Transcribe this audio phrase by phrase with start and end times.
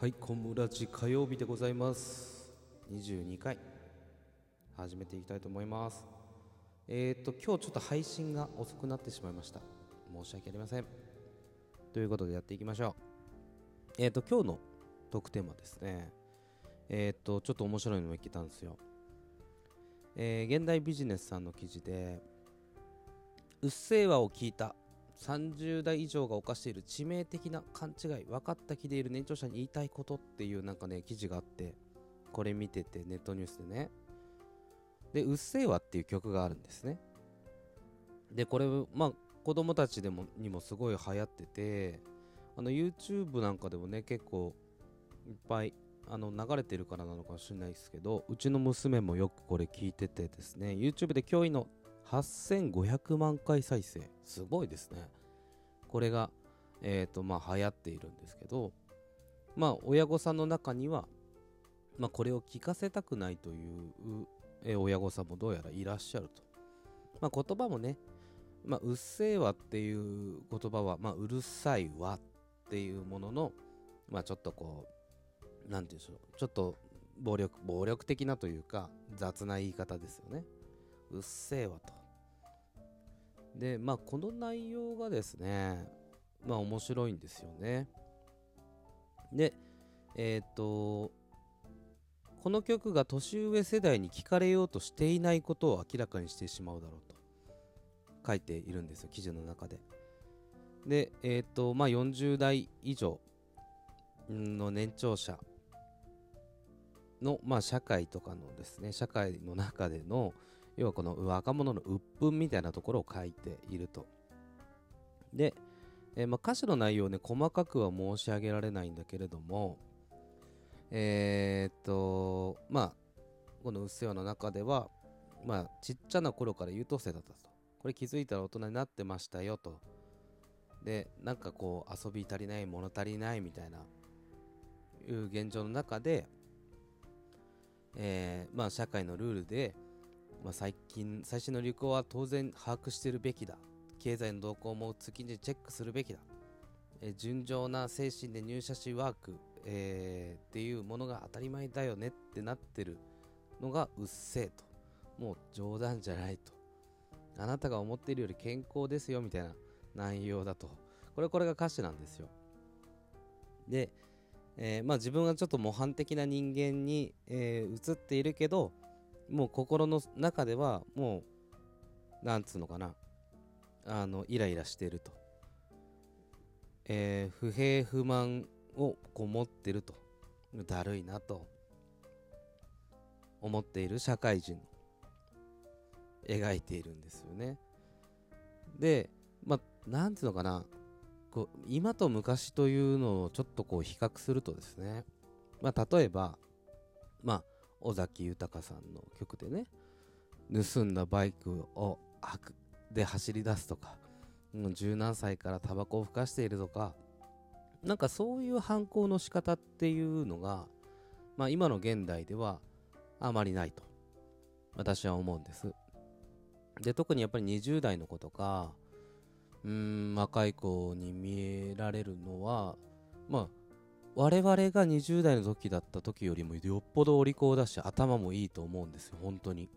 [0.00, 2.50] はい、コムラジ火曜日でございます。
[2.90, 3.58] 22回、
[4.74, 6.06] 始めていきたいと思います。
[6.88, 9.60] えーと、今日ちょっと配信が遅くなってしまいました。
[10.10, 10.86] 申し訳ありません。
[11.92, 13.92] ということでやっていきましょう。
[13.98, 14.58] えーと、今日の
[15.10, 16.10] トークテーマですね。
[16.88, 18.78] えーと、ちょっと面白いのも聞いたんですよ。
[20.16, 22.22] えー現代ビジネスさんの記事で、
[23.60, 24.74] うっせぇわを聞いた
[25.20, 31.74] 30代以上が犯している致命的な勘違い分かった気でいる年長者に言いたいことっていうなんかね記事があって
[32.32, 33.90] これ見ててネットニュースでね。
[35.12, 36.98] で「うっせぇわ」っていう曲があるんですね。
[38.30, 39.12] でこれまあ
[39.44, 42.00] 子供たちでもにもすごい流行ってて
[42.56, 44.54] あの YouTube なんかでもね結構
[45.26, 45.74] いっぱい
[46.08, 51.66] あの流れてるからなのかもしれないですけどうちの娘もよくこれ聞いててですね YouTube で驚異の
[52.10, 54.00] 8500万回再生。
[54.24, 55.08] すごいですね。
[55.86, 56.30] これが
[56.82, 58.72] えっ、とまあ流行っているんですけど
[59.56, 61.06] まあ親御さんの中には
[61.98, 64.26] まあこれを聞かせたくないという
[64.64, 66.42] え親御さんもどうやらいらっしゃると。
[67.20, 67.96] まあ言葉もね
[68.64, 72.20] まあうっせぇわっていう言葉はまあうるさいわっ
[72.70, 73.52] ていうものの
[74.10, 74.86] まあちょっとこ
[75.68, 76.38] うなんて言うんでしょう。
[76.38, 76.78] ちょっと
[77.20, 80.44] 暴力暴力的なというか雑な言い方ですよね。
[81.10, 81.99] うっせぇわと。
[83.56, 85.86] で、まあ、この内容がですね、
[86.46, 87.88] まあ、面白いんですよね。
[89.32, 89.54] で、
[90.16, 91.12] えっ、と、
[92.42, 97.14] この曲が年上世代に聞かれようとしていないことを明らかにしてしまうだろうと
[98.26, 99.78] 書いているんですよ、記事の中で。
[100.86, 103.20] で、えっ、と、まあ、40代以上
[104.28, 105.38] の年長者
[107.20, 110.32] の、まあ、社会とかのですね、社会の中での、
[110.76, 114.06] 要はこの若者の鬱憤みたいなところを書いていると。
[115.32, 115.54] で、
[116.16, 119.78] えーまあ、歌詞の内容ね、細かくは申し上げられないんだけれども、
[120.90, 122.92] えー、っと、まあ、
[123.62, 124.88] このうっせわの中では、
[125.46, 127.48] まあ、ちっちゃな頃から優等生だったと。
[127.78, 129.80] これ気づいたら大人になってましたよと。
[130.84, 133.78] で、なんかこう、遊び足りない、物足りないみたいな、
[135.08, 136.26] いう現状の中で、
[137.96, 139.74] えーまあ、社会のルールで、
[140.42, 143.56] まあ、最近最新の流行は当然把握しているべきだ。
[143.98, 146.18] 経済の動向も月にチェックするべきだ、
[147.02, 149.36] えー純情な精神で入社しワーク、
[149.66, 152.96] えーっていうものが当たり前だよねってなってる
[153.60, 154.64] のがうっせえと。
[155.22, 156.52] もう冗談じゃないと。
[157.36, 159.54] あなたが思っているより健康ですよみたいな
[159.94, 160.70] 内容だと。
[161.14, 162.28] これこれが歌詞なんですよ。
[163.68, 163.90] で、
[164.56, 168.72] えーまあ、自分はちょっと模範的な人間に、えー映っているけど
[169.30, 171.22] もう心の中ではも
[172.22, 172.94] うなんつうのかな。
[173.86, 175.10] あのイライラしてると、
[176.86, 178.46] えー不平不満
[178.76, 179.94] をこう持ってると。
[180.66, 181.46] だるいなと。
[183.40, 184.58] 思っている社会人。
[186.28, 187.58] 描いているんですよね。
[188.78, 189.10] で
[189.44, 190.64] まあなんていうのかな。
[191.30, 195.04] こう今と昔というのをちょっとこう比較するとですね。
[195.62, 196.36] まあ例えば
[197.22, 197.44] まあ
[197.80, 199.66] 尾崎豊さんの曲でね
[200.52, 202.54] 盗んだバイクを悪
[202.90, 203.94] で走り出すとか
[204.54, 206.94] う十何歳からタバコをふかしているとか
[207.82, 210.66] なんかそういう犯行の仕方っていうのが、
[211.36, 212.60] まあ、今の現代では
[213.20, 213.82] あまりないと
[214.76, 215.72] 私は思うんです。
[216.80, 218.72] で特にやっぱり20代の子とか
[219.64, 222.76] うん若い子に見えられるのは
[223.28, 223.48] まあ
[224.14, 229.68] 我々が20代の時だった時よりもよっぽどお利口だし頭もいいと思うんですよ本当に。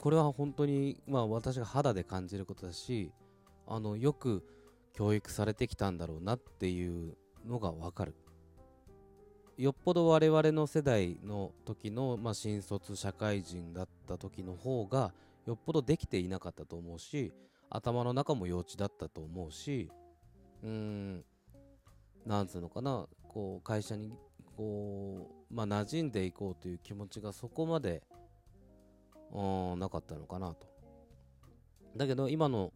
[0.00, 3.12] これは本当にまあ私が肌で感じることだし
[3.66, 4.42] あのよく
[4.92, 8.14] 教育されてきたんだろうなっていうのがわかる。
[9.56, 15.12] よっぽど我々の世代の時の、まあ、新卒社会人だった時の方が
[15.46, 17.32] よっぽどできていなかったと思うし
[17.70, 19.92] 頭の中も幼稚だったと思うし
[20.64, 21.24] うーん
[22.26, 24.12] なんつうのかなこう会社に
[24.56, 28.02] こうまあ馴染んでいこうという気持ちがそこまで
[29.32, 30.66] うんなかったのかなと。
[31.96, 32.72] だけど今の、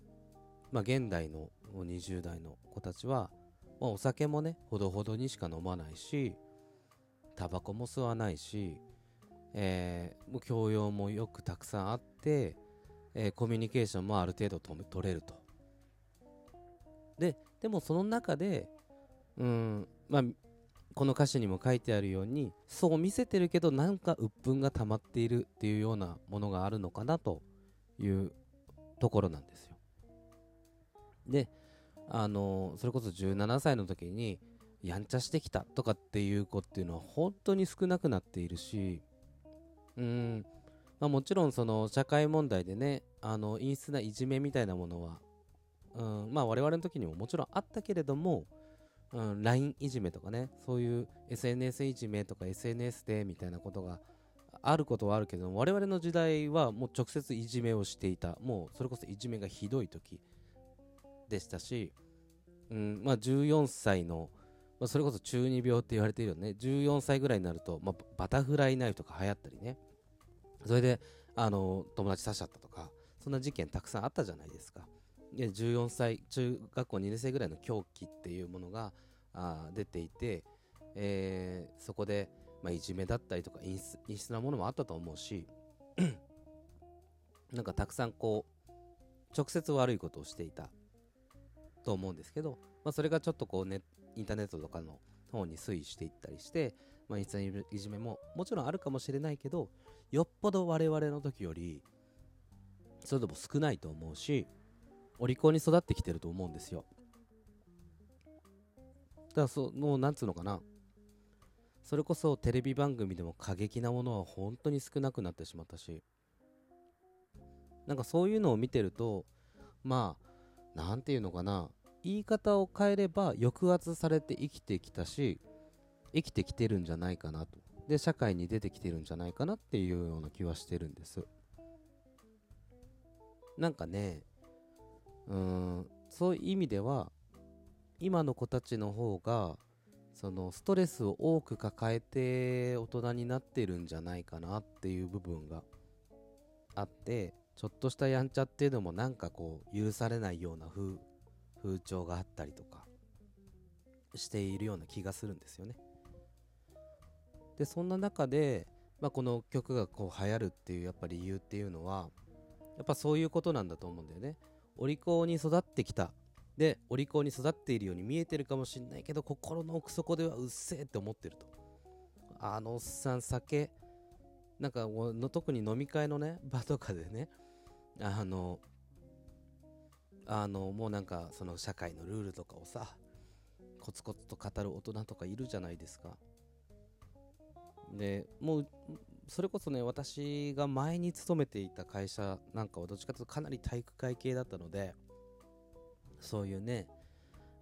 [0.71, 3.31] まあ、現代の20代の子たちは、
[3.81, 6.35] まあ、お酒もねほどほどにしか飲まないし
[7.37, 8.77] タバコも吸わないし、
[9.55, 12.57] えーもう教養もよくたくさんあって、
[13.15, 15.35] えーコミュニケーションもある程度と取れると。
[17.19, 18.69] ででもその中で
[19.39, 19.89] うん。
[20.09, 20.23] まあ
[20.95, 27.41] この歌詞にも書いてあるようにそう見せてるけどなんか鬱憤が溜まっているっていうようなものがあるのかなと
[28.01, 28.33] いう
[28.99, 29.77] ところなんですよ。
[31.29, 31.49] で
[32.09, 34.41] あのそれこそ17歳の時に
[34.83, 39.01] やんちゃしてきたとかっていう子っていうのは本当に少なくなっているし
[39.97, 40.47] うん。
[40.99, 45.19] まあ、もちろんその社会問題でねあの陰湿ないじめみたいなものは、
[45.95, 46.33] うん。
[46.33, 48.45] まあ、我々の時にももちろんあったけれども、
[49.13, 53.99] うん、LINE いじめとかねそういう SNS いじめとか SNS でみたいなことが
[54.63, 58.37] あることはあるけど我々の時代はもう直接いじめをしていた。
[58.43, 60.21] もうそれこそいじめがひどい時
[61.29, 61.93] でしたし、
[62.71, 64.31] うんまあ、14歳の、
[64.81, 66.55] まあ、それこそ中二病って言われているよね。
[66.59, 69.79] 14歳ぐらいになると、まあ、バタフライナイフとか流行ったりね。
[70.67, 71.01] それで
[71.37, 72.91] あの友達刺しちゃったとか
[73.21, 74.81] そんな事件たくさんあったじゃないですか。
[75.35, 78.93] 14歳中学校2年生ぐらいの狂気っていうものが
[79.35, 80.45] あ出ていて、
[80.95, 82.29] えー、そこで、
[82.63, 83.79] まあ、いじめだったりとか陰
[84.17, 85.47] 湿なものもあったと思うし
[87.53, 88.73] なんかたくさんこう
[89.37, 90.71] 直接悪いことをしていた
[91.85, 93.83] と思うんですけど、まあ、それがちょっとこうね
[94.17, 94.99] インターネットとかの
[95.31, 96.75] 方に推移していったりして、
[97.09, 99.69] まあ、いじめももちろんあるかもしれないけど
[100.11, 101.83] よっぽど我々の時より
[103.05, 104.47] それでも少ないと思うし
[105.19, 106.85] お利口に育ってきてると思うんですよ
[109.31, 110.61] だからそのなんつうのかな
[111.83, 116.03] それこそテレビ番組でも過激なものは本当に少なくなってしまったし
[117.87, 119.25] なんかそういうのを見てると
[119.83, 120.17] ま
[120.77, 121.69] あなんていうのかな
[122.05, 125.41] 言い方を変えれば抑圧されて生きてきたし
[126.15, 131.25] 生きてきてるんじゃないかなとで社会に出てきてるんじゃないかなっていうような気はしてるんです
[133.57, 134.23] なんかね
[135.29, 137.13] うんそういう意味では
[138.01, 139.57] 今の子たちの方が
[140.15, 145.63] そのストレスを多く抱えて大人になってるんじゃないかなっていう部分が
[146.75, 150.97] あってちょっとしたやんちゃっていうのもなんかこう許されないような風
[151.63, 152.87] 風潮があったりとか
[154.15, 155.75] しているような気がするんですよね。
[157.59, 158.69] でそんな中で、
[159.01, 162.09] まあ、この曲がこう流行るっていうやっぱ理由っていうのは
[162.77, 164.37] やっぱそういうことなんだと思うんだよね
[164.79, 166.11] お利口に育ってきた。
[166.57, 171.47] でお利口に育っているように見えてるかもしんないけど心の奥底ではうっせえって思ってると。
[172.41, 173.71] あのおっさん酒
[174.59, 177.29] なんかの特に飲み会のね場とかでね
[178.01, 178.59] あの
[180.27, 182.87] あのもうなんかその社会のルールとかをさ
[183.81, 186.17] コツコツと語る大人とかいるじゃないですか。
[187.93, 188.69] でもう
[189.29, 194.95] それこそね私が前に勤めていた会社なんかはどっちかというとかなり体育会系だったので
[196.19, 196.87] そういうね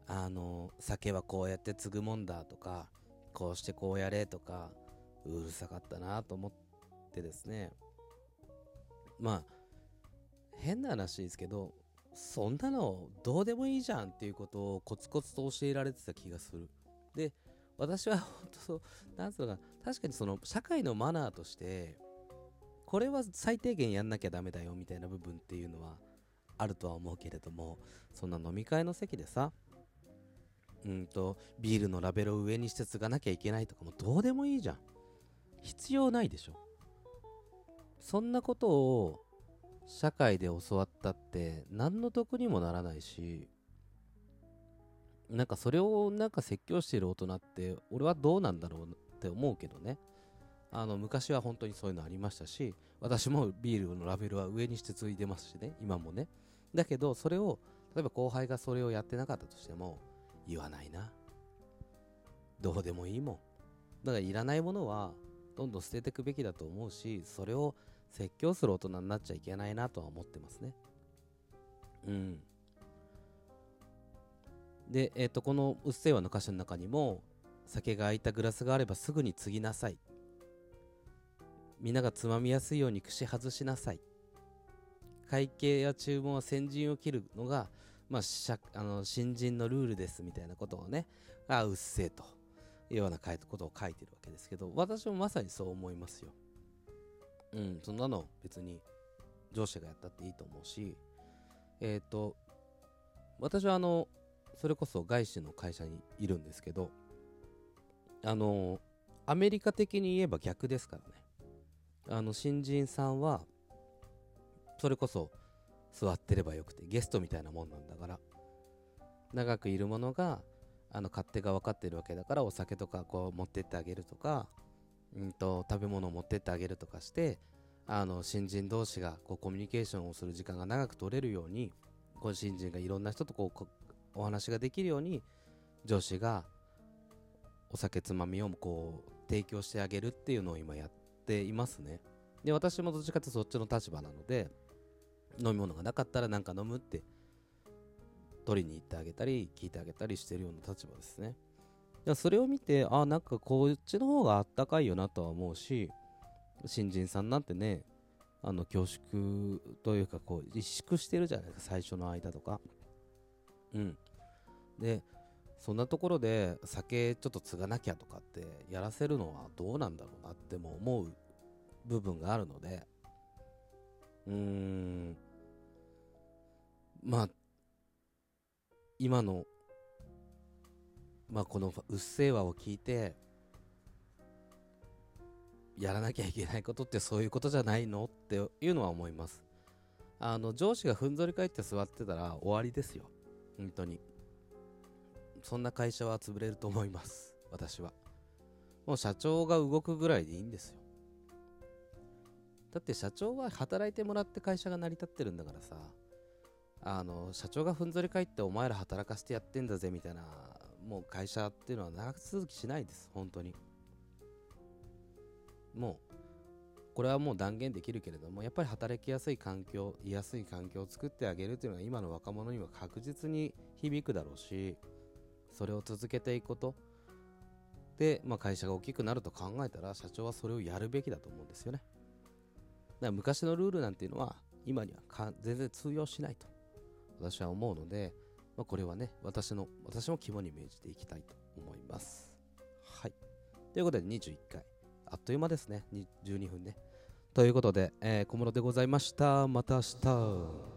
[0.07, 2.87] あの酒はこうやって継ぐもんだとか
[3.33, 4.71] こうしてこうやれとか
[5.27, 6.53] うるさかったなと思っ
[7.13, 7.73] てですね。
[9.19, 9.43] まあ
[10.59, 11.75] 変な話ですけど
[12.15, 16.71] そんなのどうでもいいじゃんっていうことをコツコツと教えられてた気がする。
[17.15, 17.33] で
[17.78, 18.81] 私は本当そう、
[19.17, 21.99] なんつうのか、確かにその社会のマナーとして、
[22.87, 25.96] これは最低限やんなきゃダメだよみたいな部分っていうのは
[26.56, 27.78] あるとは思うけれども、
[28.14, 29.52] そんな飲み会の席でさ、
[30.84, 34.79] うんと、ビールのラベルを上にして継がなきゃいけないとかもどうでもいいじゃん。
[35.62, 36.52] 必要ないでしょ。
[37.99, 39.25] そんなことを
[39.87, 43.49] 社会で教わったって何の得にもならないし、
[45.31, 49.98] なんかそれをなんか説教してる大人って俺はどうなんだろうって思うけどね。
[50.70, 56.29] あの昔は本当にそういうのありましたし私もビールのラベルは上にして継いでますしね今もね。
[56.74, 57.58] だけどそれを
[57.94, 59.98] 例えば後輩がそれをやってなかったとしても
[60.46, 61.10] 言わないな。
[62.60, 64.06] どうでもいいもん。
[64.06, 65.12] だからいらないものは
[65.56, 67.74] どんどん捨てていくべきだと思うしそれを
[68.10, 70.72] 説教する大人になっちゃいけないなとは思ってますね。
[72.06, 72.41] うん。
[74.90, 77.22] で、えー、とこの「うっせぇわ」の歌詞の中にも
[77.66, 79.98] 酒が空いたグラスがあればすぐに継ぎなさい。
[81.81, 84.00] みんながつまみやすいように串外しなさい。
[85.28, 87.69] 会計や注文は先陣を切るのが、
[88.08, 91.06] まあ、しゃあの新人のルールですみたいなことをね。
[91.48, 92.24] あうっせえと
[92.90, 96.32] いうようなことを書いてるわけですけど私もまさにそう思いますよ。
[97.52, 98.81] うんそんなの別に
[99.52, 100.96] 上司がやったっていいと思うし。
[101.81, 102.36] えっ、ー、と
[103.38, 104.08] 私はあの
[104.56, 106.91] それこそ外資の会社にいるんですけど
[108.25, 108.81] あの
[109.27, 111.15] アメリカ的に言えば逆ですからね。
[112.08, 113.43] あの新人さんは
[114.79, 115.32] それこそ
[115.93, 118.19] 座ってればよくてゲストみたいなもんなんだから。
[119.32, 120.41] 長くいるものが
[120.93, 124.46] あの勝手が分かってるわけだからお酒とかこう持ってってあげるとか、
[125.15, 127.39] うんと、食べ物を持ってってあげるとかして
[127.86, 131.70] あの新人同士がこうコミュニケーションをする時間が長く取れるように
[132.20, 133.85] こう新人がいろんな人とこう
[134.17, 135.23] お話ができるように
[135.85, 136.44] 上司が
[137.70, 140.91] お酒つまみをこう提供してあげるっていうのを今やっ
[141.27, 142.01] ていますね。
[142.43, 144.49] で私もどっちかってそっちの立場なので
[145.39, 147.03] 飲み物がなかったら何か飲むって
[148.44, 151.37] 取りに行ってあげたり聞いてあげたりしてるような立場ですね。
[152.15, 155.91] それを見てあなんかこっちの方があったかいよなとは思うし
[156.65, 157.82] 新人さんなんてね
[158.43, 162.61] あの恐縮というかこう萎縮してるじゃないですか最初の間とか。
[163.75, 163.99] うん。
[164.79, 165.03] で
[165.59, 171.13] そんなところで酒ちょっと継がなきゃとかってやらせるのはどうなんだろうなっても思う
[171.87, 172.87] 部分があるので
[174.27, 175.17] うーん。
[177.03, 177.29] まあ
[178.99, 179.45] 今の
[181.31, 183.15] まあこの「うっせぇわ」を聞いて
[185.79, 189.45] やらなきゃいけないことってそういうことじゃないのっていうのは思います。
[190.19, 193.11] あの上司がふんぞり返って座ってたら終わりですよ。
[193.59, 194.01] 本当に。
[195.46, 197.32] そんな会社は潰れると思います。
[197.53, 197.93] 私は。
[198.84, 200.76] もう社長が動くぐらいでいいんですよ。
[202.72, 205.76] だって社長は働いてもらって会社が成り立ってるんだからさ。
[206.82, 210.24] あの社長がふんぞり返ってお前ら働かせてやってんだぜみたいな
[210.84, 213.08] もう会社っていうのは長続きしないです。
[213.15, 213.55] 本当に。
[215.76, 224.76] もうこれはもう断言できるけれどもやっぱり働きやすい環境居やすい環境を作ってあげるというのは今の若者には確実に響くだろうし
[225.56, 226.75] それを続けていくこと。
[227.98, 231.79] で、まあ、会社が大きくなると考えたら社長はそれをやるべきだと思うんですよね。
[231.79, 234.36] だから昔のルールなんていうのは
[234.67, 236.46] 今には全然通用しないと
[237.20, 238.13] 私は思うので、
[238.56, 242.31] まあ、これはね私の私も肝に銘じていきたいと思います。
[242.84, 243.15] はい。
[243.72, 244.63] ということで21回。
[245.06, 245.84] あっという間ですね。
[246.25, 246.77] 12分ね。
[247.32, 249.46] ということで、えー、小室でございました。
[249.46, 250.76] また明日。